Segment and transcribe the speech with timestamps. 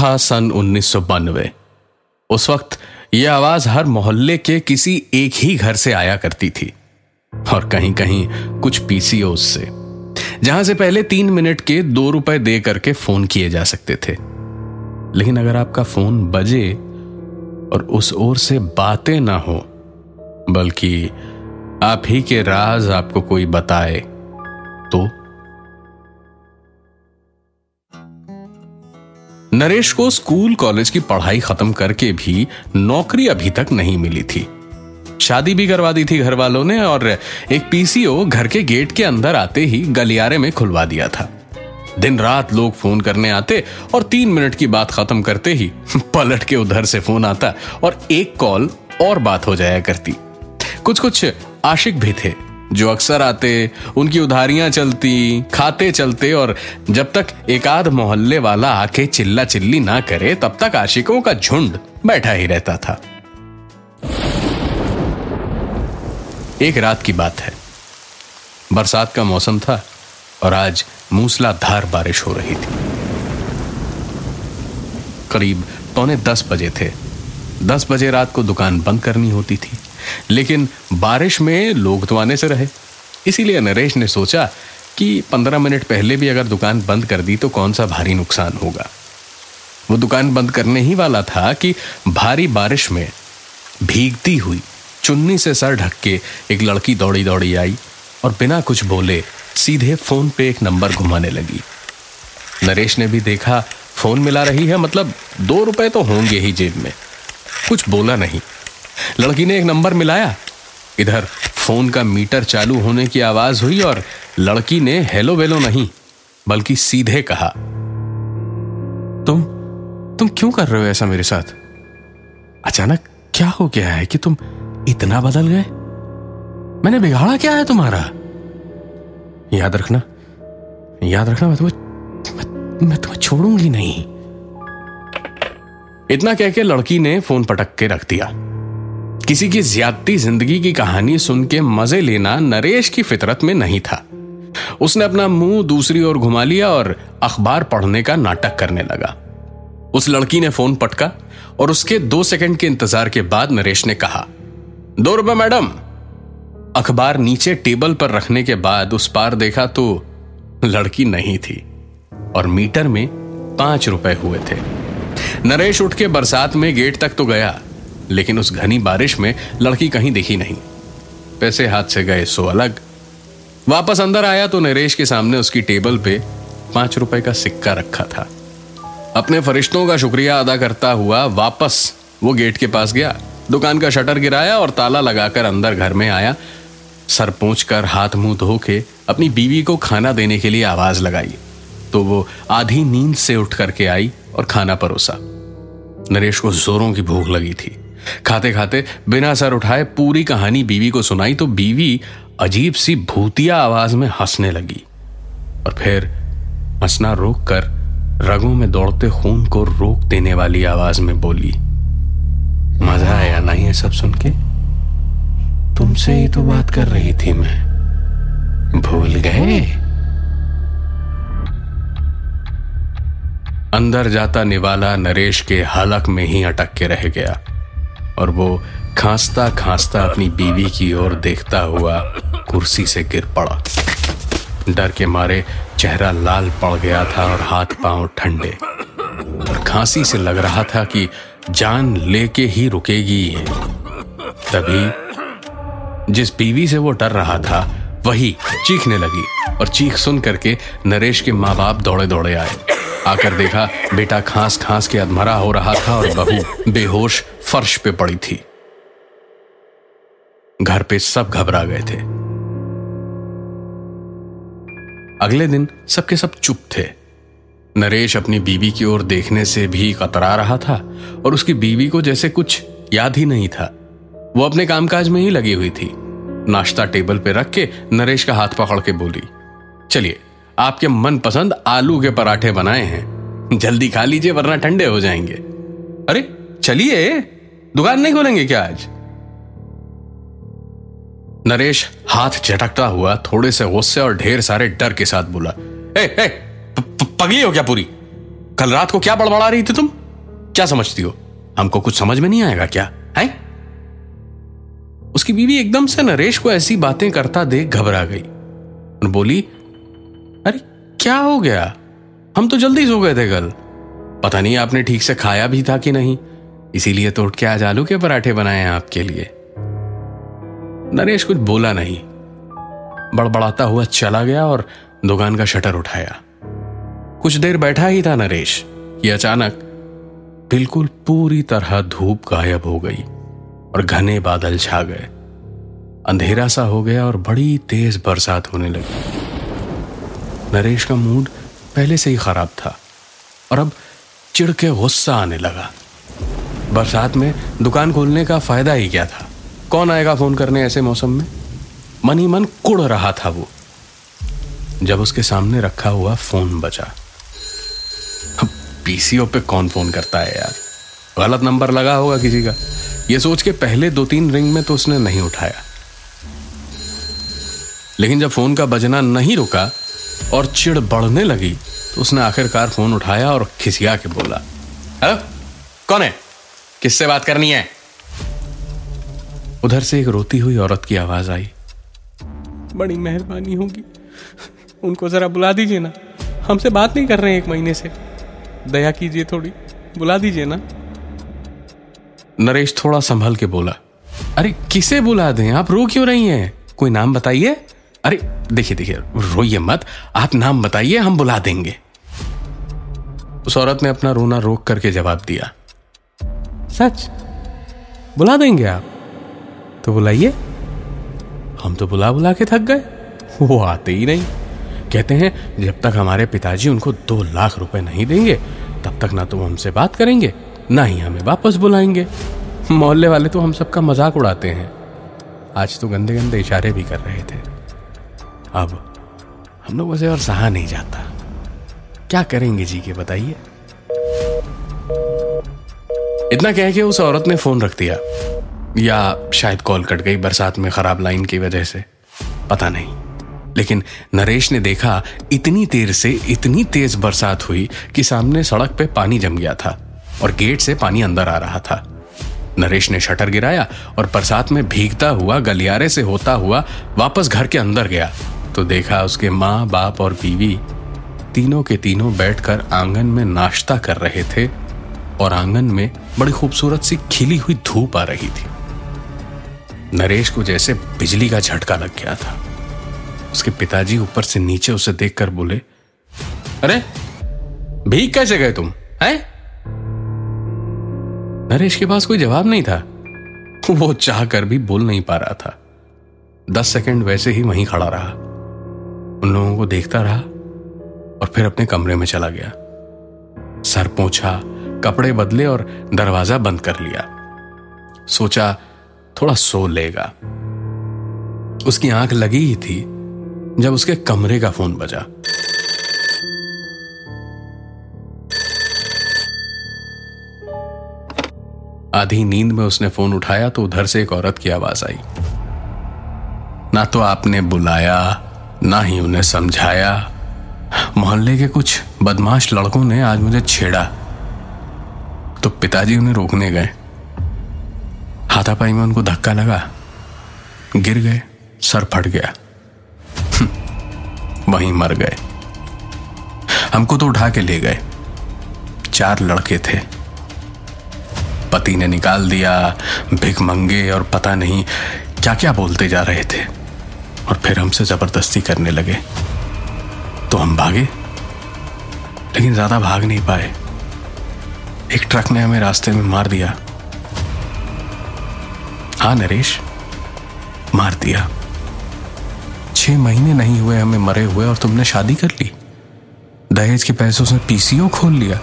[0.00, 1.50] था सन उन्नीस सौ बानवे।
[2.30, 2.78] उस वक्त
[3.14, 6.72] यह आवाज़ हर मोहल्ले के किसी एक ही घर से आया करती थी,
[7.32, 8.26] और कहीं कहीं
[8.60, 9.68] कुछ पीसीओ से
[10.42, 14.16] जहाँ से पहले तीन मिनट के दो रुपए दे करके फ़ोन किए जा सकते थे।
[15.18, 19.54] लेकिन अगर आपका फ़ोन बजे और उस ओर से बातें ना हो,
[20.50, 21.06] बल्कि
[21.82, 24.00] आप ही के राज आपको कोई बताए
[24.92, 25.08] तो
[29.54, 34.48] नरेश को स्कूल कॉलेज की पढ़ाई खत्म करके भी नौकरी अभी तक नहीं मिली थी।
[35.20, 37.18] शादी भी करवा दी थी घर वालों ने और
[37.52, 41.30] एक पीसीओ घर के गेट के अंदर आते ही गलियारे में खुलवा दिया था।
[41.98, 46.44] दिन रात लोग फ़ोन करने आते और तीन मिनट की बात खत्म करते ही पलट
[46.44, 48.70] के उधर से फ़ोन आता और एक कॉल
[49.02, 50.14] और बात हो जाया करती।
[50.84, 51.26] कुछ कुछ
[51.64, 56.56] आशिक भी थे। जो अक्सर आते, उनकी उधारियाँ चलती, खाते चलते और
[56.90, 61.78] जब तक एकाध मोहल्ले वाला आके चिल्ला चिल्ली ना करे, तब तक आशिकों का झुंड
[62.06, 63.00] बैठा ही रहता था।
[66.62, 67.52] एक रात की बात है।
[68.72, 69.86] बरसात का मौसम था
[70.42, 72.68] और आज मूसलाधार बारिश हो रही थी।
[75.30, 75.64] करीब
[75.94, 76.92] पौने दस बजे थे।
[77.62, 79.78] दस बजे रात को दुकान बंद करनी होती थी।
[80.30, 82.66] लेकिन बारिश में लोग तो आने से रहे।
[83.26, 84.50] इसीलिए नरेश ने सोचा
[84.96, 88.58] कि पंद्रह मिनट पहले भी अगर दुकान बंद कर दी तो कौन सा भारी नुकसान
[88.62, 88.88] होगा।
[89.90, 91.74] वो दुकान बंद करने ही वाला था कि
[92.08, 93.08] भारी बारिश में
[93.84, 94.60] भीगती हुई
[95.02, 96.20] चुन्नी से सर ढक के
[96.50, 97.76] एक लड़की दौड़ी दौड़ी आई
[98.24, 99.22] और बिना कुछ बोले
[99.56, 101.60] सीधे फ़ोन पे एक नंबर घुमाने लगी।
[102.64, 103.60] नरेश ने भी देखा,
[103.94, 106.92] फ़ोन मिला रही है मतलब दो रुपए तो होंगे ही जेब में।
[107.68, 108.40] कुछ बोला नहीं।
[109.20, 110.34] लड़की ने एक नंबर मिलाया।
[110.98, 111.20] इधर
[111.54, 114.02] फ़ोन का मीटर चालू होने की आवाज़ हुई और
[114.38, 115.88] लड़की ने हेलो वेलो नहीं
[116.48, 117.48] बल्कि सीधे कहा
[119.26, 119.42] तुम
[120.16, 121.42] तुम क्यों कर रहे हो ऐसा मेरे साथ?
[122.64, 122.98] अचानक
[123.34, 124.36] क्या हो गया है कि तुम
[124.88, 125.64] इतना बदल गए?
[126.84, 128.10] मैंने बिगाड़ा क्या है तुम्हारा?
[129.52, 130.02] याद रखना
[131.02, 131.86] याद रखना मैं तुम्हें
[132.88, 134.04] मैं, तुम्हें छोड़ूँगी नहीं।
[136.10, 138.45] इतना कह के लड़की ने फ़ोन पटक के रख दिया।
[139.28, 143.80] किसी की ज्यादती ज़िंदगी की कहानी सुन के मज़े लेना नरेश की फितरत में नहीं
[143.80, 143.96] था।
[144.80, 149.14] उसने अपना मुँह दूसरी ओर घुमा लिया और अखबार पढ़ने का नाटक करने लगा।
[149.94, 151.10] उस लड़की ने फ़ोन पटका
[151.60, 154.24] और उसके दो सेकंड के इंतज़ार के बाद नरेश ने कहा,
[155.00, 155.70] दो रुपए मैडम।
[156.76, 159.90] अखबार नीचे टेबल पर रखने के बाद उस पार देखा तो
[160.64, 161.62] लड़की नहीं थी
[162.36, 163.06] और मीटर में
[163.58, 164.60] पाँच रुपए हुए थे।
[165.44, 167.58] नरेश उठ के बरसात में गेट तक तो गया।
[168.10, 170.56] लेकिन उस घनी बारिश में लड़की कहीं दिखी नहीं।
[171.40, 172.80] पैसे हाथ से गए, सो अलग।
[173.68, 176.22] वापस अंदर आया तो नरेश के सामने उसकी टेबल पे
[176.74, 178.28] पाँच रुपए का सिक्का रखा था।
[179.16, 183.90] अपने फरिश्तों का शुक्रिया अदा करता हुआ वापस वो गेट के पास गया। दुकान का
[183.90, 186.34] शटर गिराया और ताला लगाकर अंदर घर में आया।
[187.08, 191.02] सर पहुँच कर हाथ मुँह धो के अपनी बीवी को खाना देने के लिए आवाज़
[191.02, 191.34] लगाई।
[191.92, 195.16] तो वो आधी नींद से उठ करके आई और खाना परोसा।
[196.10, 197.76] नरेश को जोरों की भूख लगी थी।
[198.26, 202.00] खाते खाते बिना सर उठाए पूरी कहानी बीवी को सुनाई तो बीवी
[202.40, 204.82] अजीब सी भूतिया आवाज़ में हंसने लगी।
[205.66, 206.06] और फिर
[206.82, 207.74] हंसना रोक कर
[208.22, 211.52] रगों में दौड़ते खून को रोक देने वाली आवाज़ में बोली,
[212.82, 214.30] मज़ा आया नहीं है सब सुन के?
[215.76, 219.60] तुमसे ही तो बात कर रही थी मैं। भूल गए?
[223.74, 227.38] अंदर जाता निवाला नरेश के हलक में ही अटक के रह गया।
[228.18, 228.62] और वो
[228.98, 231.98] खांसता खांसता अपनी बीवी की ओर देखता हुआ
[232.50, 233.62] कुर्सी से गिर पड़ा।
[234.68, 235.44] डर के मारे
[235.78, 238.56] चेहरा लाल पड़ गया था और हाथ पाँव ठंडे।
[239.50, 241.08] और खांसी से लग रहा था कि
[241.50, 243.44] जान लेके ही रुकेगी ये।
[244.52, 247.60] तभी जिस बीवी से वो डर रहा था,
[248.06, 248.36] वही
[248.66, 249.24] चीखने लगी
[249.54, 252.50] और चीख सुन करके नरेश के माँ बाप दौड़े दौड़े आए।
[253.06, 257.90] आकर देखा, बेटा खांस खांस के अधमरा हो रहा था और बहू बेहोश फर्श पे
[257.92, 258.40] पड़ी थी।
[260.62, 261.98] घर पे सब घबरा गए थे।
[265.22, 266.84] अगले दिन सबके सब चुप थे।
[267.76, 270.74] नरेश अपनी बीवी की ओर देखने से भी कतरा रहा था
[271.24, 272.62] और उसकी बीवी को जैसे कुछ
[272.92, 273.72] याद ही नहीं था।
[274.36, 275.90] वो अपने कामकाज में ही लगी हुई थी।
[276.48, 279.22] नाश्ता टेबल पे रख के नरेश का हाथ पकड़ के बोली,
[279.90, 280.20] चलिए
[280.58, 283.16] आपके मनपसंद आलू के पराठे बनाए हैं।
[283.58, 285.34] जल्दी खा लीजिए वरना ठंडे हो जाएँगे।
[286.08, 287.20] अरे चलिए
[287.76, 288.86] दुकान नहीं खोलेंगे क्या आज?
[291.46, 295.50] नरेश हाथ झटकता हुआ थोड़े से गुस्से और ढेर सारे डर के साथ बोला
[295.98, 296.28] ए, ए,
[297.20, 297.86] पगली हो क्या पूरी?
[298.58, 299.88] कल रात को क्या बड़बड़ा रही थी तुम?
[300.56, 301.16] क्या समझती हो?
[301.58, 303.40] हमको कुछ समझ में नहीं आएगा क्या है?
[305.14, 308.22] उसकी बीवी एकदम से नरेश को ऐसी बातें करता देख घबरा गई।
[309.04, 309.44] बोली
[310.46, 310.60] अरे,
[311.00, 311.76] क्या हो गया?
[312.36, 313.52] हम तो जल्दी सो गए थे कल।
[314.24, 316.18] पता नहीं आपने ठीक से खाया भी था कि नहीं।
[316.74, 319.30] इसीलिए तो उठ के आज आलू के पराठे बनाए हैं आपके लिए।
[320.94, 322.00] नरेश कुछ बोला नहीं।
[323.14, 324.64] बड़बड़ाता हुआ चला गया और
[325.06, 326.20] दुकान का शटर उठाया।
[327.22, 329.52] कुछ देर बैठा ही था नरेश कि अचानक
[330.50, 333.02] बिल्कुल पूरी तरह धूप गायब हो गई
[333.74, 335.08] और घने बादल छा गए।
[336.08, 339.15] अंधेरा सा हो गया और बड़ी तेज बरसात होने लगी।
[340.56, 341.28] नरेश का मूड
[341.76, 342.78] पहले से ही खराब था
[343.52, 343.72] और अब
[344.34, 345.72] चिड़ के गुस्सा आने लगा।
[346.72, 349.28] बरसात में दुकान खोलने का फ़ायदा ही क्या था?
[349.70, 351.26] कौन आएगा फ़ोन करने ऐसे मौसम में?
[352.04, 353.48] मन ही मन कुड़ रहा था वो।
[354.82, 356.94] जब उसके सामने रखा हुआ फ़ोन बचा।
[358.84, 360.54] पीसीओ पे कौन फ़ोन करता है यार?
[361.18, 362.54] गलत नंबर लगा होगा किसी का।
[363.10, 365.62] ये सोच के पहले दो तीन रिंग में तो उसने नहीं उठाया।
[368.00, 369.72] लेकिन जब फ़ोन का बजना नहीं रुका
[370.34, 371.56] और चिड़ बढ़ने लगी।
[371.94, 374.42] तो उसने आखिरकार फ़ोन उठाया और खिसिया के बोला
[375.02, 375.18] हेलो
[375.88, 376.14] कौन है?
[376.82, 377.68] किससे बात करनी है?
[379.64, 381.50] उधर से एक रोती हुई औरत की आवाज़ आई।
[382.74, 383.84] बड़ी मेहरबानी होगी।
[384.82, 385.92] उनको जरा बुला दीजिए ना।
[386.48, 387.90] हमसे बात नहीं कर रहे हैं एक महीने से।
[388.68, 389.52] दया कीजिए थोड़ी
[389.98, 390.60] बुला दीजिए ना।
[392.40, 393.72] नरेश थोड़ा संभल के बोला
[394.38, 395.50] अरे किसे बुला दें?
[395.50, 396.52] आप रो क्यों रही हैं?
[396.76, 397.66] कोई नाम बताइए?
[398.06, 398.18] अरे
[398.52, 399.84] देखिए देखिए रोइए मत।
[400.16, 401.76] आप नाम बताइए हम बुला देंगे।
[403.46, 405.50] उस औरत ने अपना रोना रोक करके जवाब दिया।
[406.68, 407.08] सच?
[408.18, 408.84] बुला देंगे आप?
[409.84, 410.32] तो बुलाइए।
[411.62, 412.82] हम तो बुला बुला के थक गए।
[413.42, 414.24] वो आते ही नहीं।
[414.92, 418.34] कहते हैं जब तक हमारे पिताजी उनको दो लाख रुपए नहीं देंगे
[418.84, 420.32] तब तक ना तो हमसे बात करेंगे
[420.70, 422.06] ना ही हमें वापस बुलाएँगे।
[422.70, 424.70] मोहल्ले वाले तो हम सबका मज़ाक उड़ाते हैं।
[425.56, 427.55] आज तो गंदे गंदे इशारे भी कर रहे थे।
[428.56, 428.94] अब
[429.68, 431.12] हम लोगों से और सहा नहीं जाता।
[432.10, 433.36] क्या करेंगे जी के बताइए?
[436.32, 437.96] इतना कह के उस औरत ने फ़ोन रख दिया।
[438.78, 441.84] या शायद कॉल कट गई बरसात में खराब लाइन की वजह से।
[442.50, 442.96] पता नहीं।
[443.56, 443.82] लेकिन
[444.14, 445.02] नरेश ने देखा,
[445.32, 450.02] इतनी देर से इतनी तेज बरसात हुई कि सामने सड़क पे पानी जम गया था
[450.22, 452.04] और गेट से पानी अंदर आ रहा था।
[452.58, 453.66] नरेश ने शटर गिराया
[453.98, 456.64] और बरसात में भीगता हुआ, गलियारे से होता हुआ
[456.98, 458.12] वापस घर के अंदर गया।
[458.56, 460.60] तो देखा उसके माँ, बाप और बीवी
[461.34, 464.50] तीनों के तीनों बैठकर आँगन में नाश्ता कर रहे थे
[465.20, 468.46] और आँगन में बड़ी खूबसूरत सी खिली हुई धूप आ रही थी।
[469.94, 472.36] नरेश को जैसे बिजली का झटका लग गया था।
[473.32, 475.60] उसके पिताजी ऊपर से नीचे उसे देखकर बोले,
[476.62, 476.82] अरे
[477.90, 479.28] भीग कैसे गए तुम, हैं?
[481.50, 482.82] नरेश के पास कोई जवाब नहीं था।
[483.70, 485.58] वो चाह कर भी बोल नहीं पा रहा था।
[486.50, 488.25] दस सेकंड वैसे ही वहीं खड़ा रहा।
[489.26, 490.18] उन लोगों को देखता रहा
[491.20, 492.50] और फिर अपने कमरे में चला गया।
[493.62, 494.40] सर पोछा,
[494.84, 497.02] कपड़े बदले और दरवाज़ा बंद कर लिया।
[498.06, 498.56] सोचा,
[499.22, 500.12] थोड़ा सो लेगा।
[501.66, 502.80] उसकी आँख लगी ही थी
[503.62, 504.98] जब उसके कमरे का फ़ोन बजा।
[512.00, 514.98] आधी नींद में उसने फ़ोन उठाया तो उधर से एक औरत की आवाज़ आई।
[516.74, 518.25] ना तो आपने बुलाया
[518.62, 520.12] ना ही उन्हें समझाया।
[520.96, 523.84] मोहल्ले के कुछ बदमाश लड़कों ने आज मुझे छेड़ा।
[525.42, 526.70] तो पिताजी उन्हें रोकने गए।
[528.30, 529.70] हाथापाई में उनको धक्का लगा।
[530.76, 531.22] गिर गए,
[531.62, 532.32] सर फट गया।
[534.48, 535.16] वहीं मर गए।
[536.74, 537.78] हमको तो उठा के ले गए।
[538.94, 539.80] चार लड़के थे।
[541.52, 542.76] पति ने निकाल दिया,
[543.14, 544.64] भिख मंगे और पता नहीं
[545.22, 546.65] क्या क्या बोलते जा रहे थे।
[547.28, 548.94] और फिर हमसे ज़बरदस्ती करने लगे।
[550.30, 550.82] तो हम भागे,
[552.34, 553.52] लेकिन ज़्यादा भाग नहीं पाए।
[554.92, 556.54] एक ट्रक ने हमें रास्ते में मार दिया।
[559.00, 559.58] हाँ नरेश,
[560.74, 561.28] मार दिया।
[562.76, 565.50] छह महीने नहीं हुए हमें मरे हुए और तुमने शादी कर ली।
[566.52, 568.38] दहेज के पैसों से पीसीओ खोल लिया।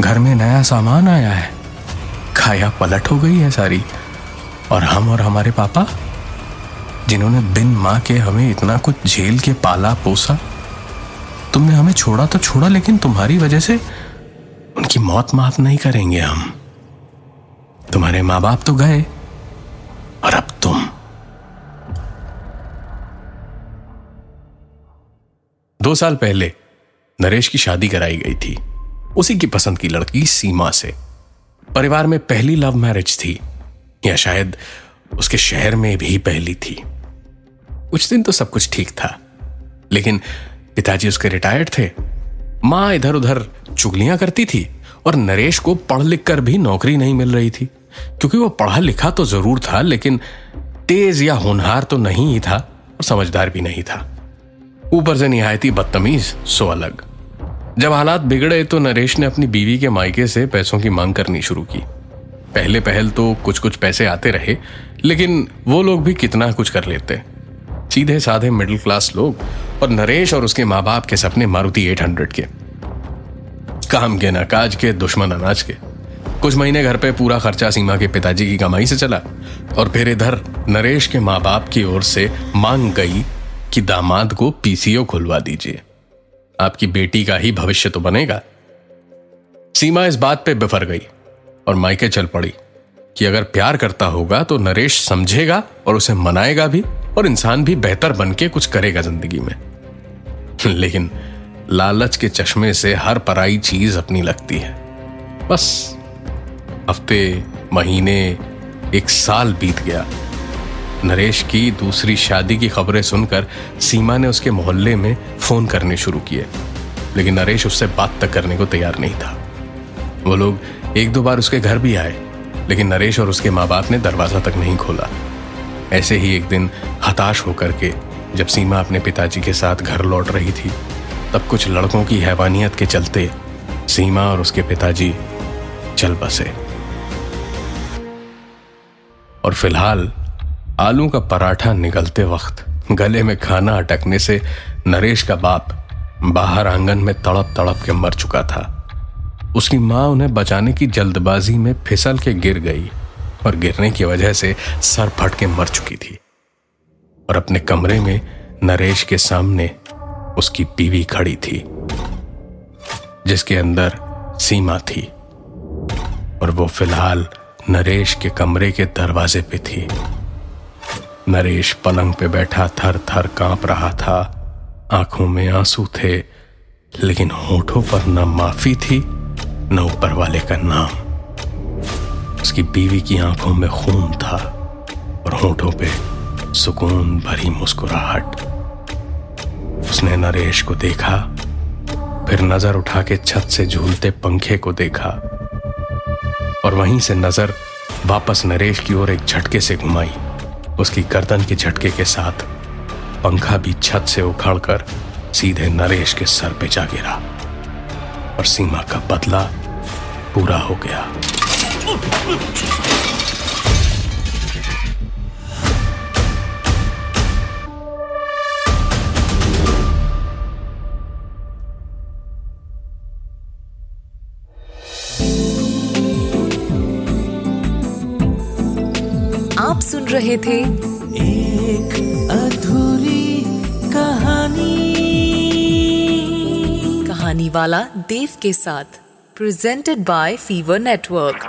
[0.00, 1.50] घर में नया सामान आया है।
[2.36, 3.82] खाया पलट हो गई है सारी।
[4.72, 5.86] और हम और हमारे पापा
[7.08, 10.38] जिन्होंने बिन माँ के हमें इतना कुछ झेल के पाला पोसा।
[11.54, 13.76] तुमने हमें छोड़ा तो छोड़ा, लेकिन तुम्हारी वजह से
[14.76, 16.52] उनकी मौत माफ़ नहीं करेंगे हम।
[17.92, 19.00] तुम्हारे माँ बाप तो गए,
[20.24, 20.88] और अब तुम।
[25.82, 26.52] दो साल पहले
[27.20, 28.56] नरेश की शादी कराई गई थी,
[29.16, 30.94] उसी की पसंद की लड़की सीमा से।
[31.74, 33.38] परिवार में पहली लव मैरिज थी,
[34.06, 34.56] या शायद
[35.18, 36.82] उसके शहर में भी पहली थी।
[37.90, 39.18] कुछ दिन तो सब कुछ ठीक था।
[39.92, 40.20] लेकिन
[40.76, 41.90] पिताजी उसके रिटायर्ड थे।
[42.64, 43.44] माँ इधर उधर
[43.78, 44.68] चुगलियाँ करती थी
[45.06, 47.64] और नरेश को पढ़ लिख कर भी नौकरी नहीं मिल रही थी।
[47.96, 50.20] क्योंकि वो पढ़ा लिखा तो ज़रूर था, लेकिन
[50.88, 54.06] तेज या होनहार तो नहीं ही था और समझदार भी नहीं था।
[54.92, 57.02] ऊपर से निहायती बदतमीज, सो अलग।
[57.78, 61.42] जब हालात बिगड़े तो नरेश ने अपनी बीवी के मायके से पैसों की मांग करनी
[61.42, 61.82] शुरू की।
[62.54, 64.56] पहले पहल तो कुछ कुछ पैसे आते रहे,
[65.04, 67.20] लेकिन वो लोग भी कितना कुछ कर लेते।
[67.98, 69.36] सीधे साधे मिडिल क्लास लोग
[69.82, 72.42] और नरेश और उसके माँ बाप के सपने मारुति 800 के।
[73.90, 75.74] काम के ना काज के, दुश्मन अनाज के।
[76.40, 79.20] कुछ महीने घर पे पूरा खर्चा सीमा के पिताजी की कमाई से चला
[79.78, 80.38] और फिर इधर
[80.68, 83.22] नरेश के माँ बाप की ओर से मांग गई
[83.72, 85.80] कि दामाद को पीसीओ खुलवा दीजिए।
[86.60, 88.40] आपकी बेटी का ही भविष्य तो बनेगा।
[89.74, 91.02] सीमा इस बात पे बिफर गई
[91.66, 92.52] और मायके चल पड़ी
[93.16, 96.84] कि अगर प्यार करता होगा तो नरेश समझेगा और उसे मनाएगा भी।
[97.18, 99.54] और इंसान भी बेहतर बन के कुछ करेगा ज़िंदगी में।
[100.66, 101.10] लेकिन
[101.70, 104.72] लालच के चश्मे से हर पराई चीज़ अपनी लगती है।
[105.48, 105.96] बस,
[106.90, 108.38] हफ़्ते, महीने,
[108.94, 110.06] एक साल बीत गया।
[111.04, 113.46] नरेश की दूसरी शादी की खबरें सुनकर
[113.80, 116.46] सीमा ने उसके मोहल्ले में फ़ोन करने शुरू किए।
[117.16, 119.38] लेकिन नरेश उससे बात तक करने को तैयार नहीं था।
[120.24, 120.58] वो लोग
[120.96, 122.14] एक दो बार उसके घर भी आए,
[122.68, 125.08] लेकिन नरेश और उसके माँ बाप ने दरवाज़ा तक नहीं खोला।
[125.92, 126.70] ऐसे ही एक दिन
[127.06, 127.92] हताश होकर के,
[128.34, 130.70] जब सीमा अपने पिताजी के साथ घर लौट रही थी,
[131.32, 133.30] तब कुछ लड़कों की हैवानियत के चलते
[133.88, 135.14] सीमा और उसके पिताजी
[135.96, 136.52] चल बसे।
[139.44, 140.12] और फ़िलहाल,
[140.80, 144.42] आलू का पराठा निकलते वक्त गले में खाना अटकने से
[144.86, 145.88] नरेश का बाप
[146.22, 148.74] बाहर आँगन में तड़प तड़प के मर चुका था।
[149.56, 152.90] उसकी माँ उन्हें बचाने की जल्दबाजी में फिसल के गिर गई।
[153.46, 156.18] और गिरने की वजह से सर फट के मर चुकी थी।
[157.30, 158.20] और अपने कमरे में
[158.64, 159.70] नरेश के सामने
[160.38, 161.64] उसकी बीवी खड़ी थी,
[163.26, 163.98] जिसके अंदर
[164.40, 165.02] सीमा थी।
[166.42, 167.28] और वो फ़िलहाल
[167.70, 169.88] नरेश के कमरे के दरवाजे पे थी।
[171.28, 174.34] नरेश पलंग पे बैठा थर थर काँप रहा था।
[174.92, 176.18] आँखों में आँसू थे,
[177.02, 179.02] लेकिन होठों पर न माफ़ी थी,
[179.74, 181.07] न ऊपर वाले का नाम।
[182.48, 184.36] उसकी बीवी की आँखों में खून था
[185.26, 185.88] और होठों पे
[186.54, 188.40] सुकून भरी मुस्कुराहट।
[189.90, 191.16] उसने नरेश को देखा,
[192.28, 195.10] फिर नज़र उठा के छत से झूलते पंखे को देखा
[196.64, 197.52] और वहीं से नज़र
[198.06, 200.12] वापस नरेश की ओर एक झटके से घुमाई।
[200.80, 202.46] उसकी गर्दन के झटके के साथ
[203.24, 204.84] पंखा भी छत से उखड़कर
[205.34, 207.20] सीधे नरेश के सर पे जा गिरा
[208.38, 209.42] और सीमा का बदला
[210.34, 211.06] पूरा हो गया।
[229.68, 230.56] आप सुन रहे थे
[231.22, 231.94] एक
[232.30, 233.42] अधूरी
[233.92, 234.76] कहानी।
[237.08, 239.00] कहानी वाला देव के साथ
[239.36, 241.48] प्रेजेंटेड बाय फीवर नेटवर्क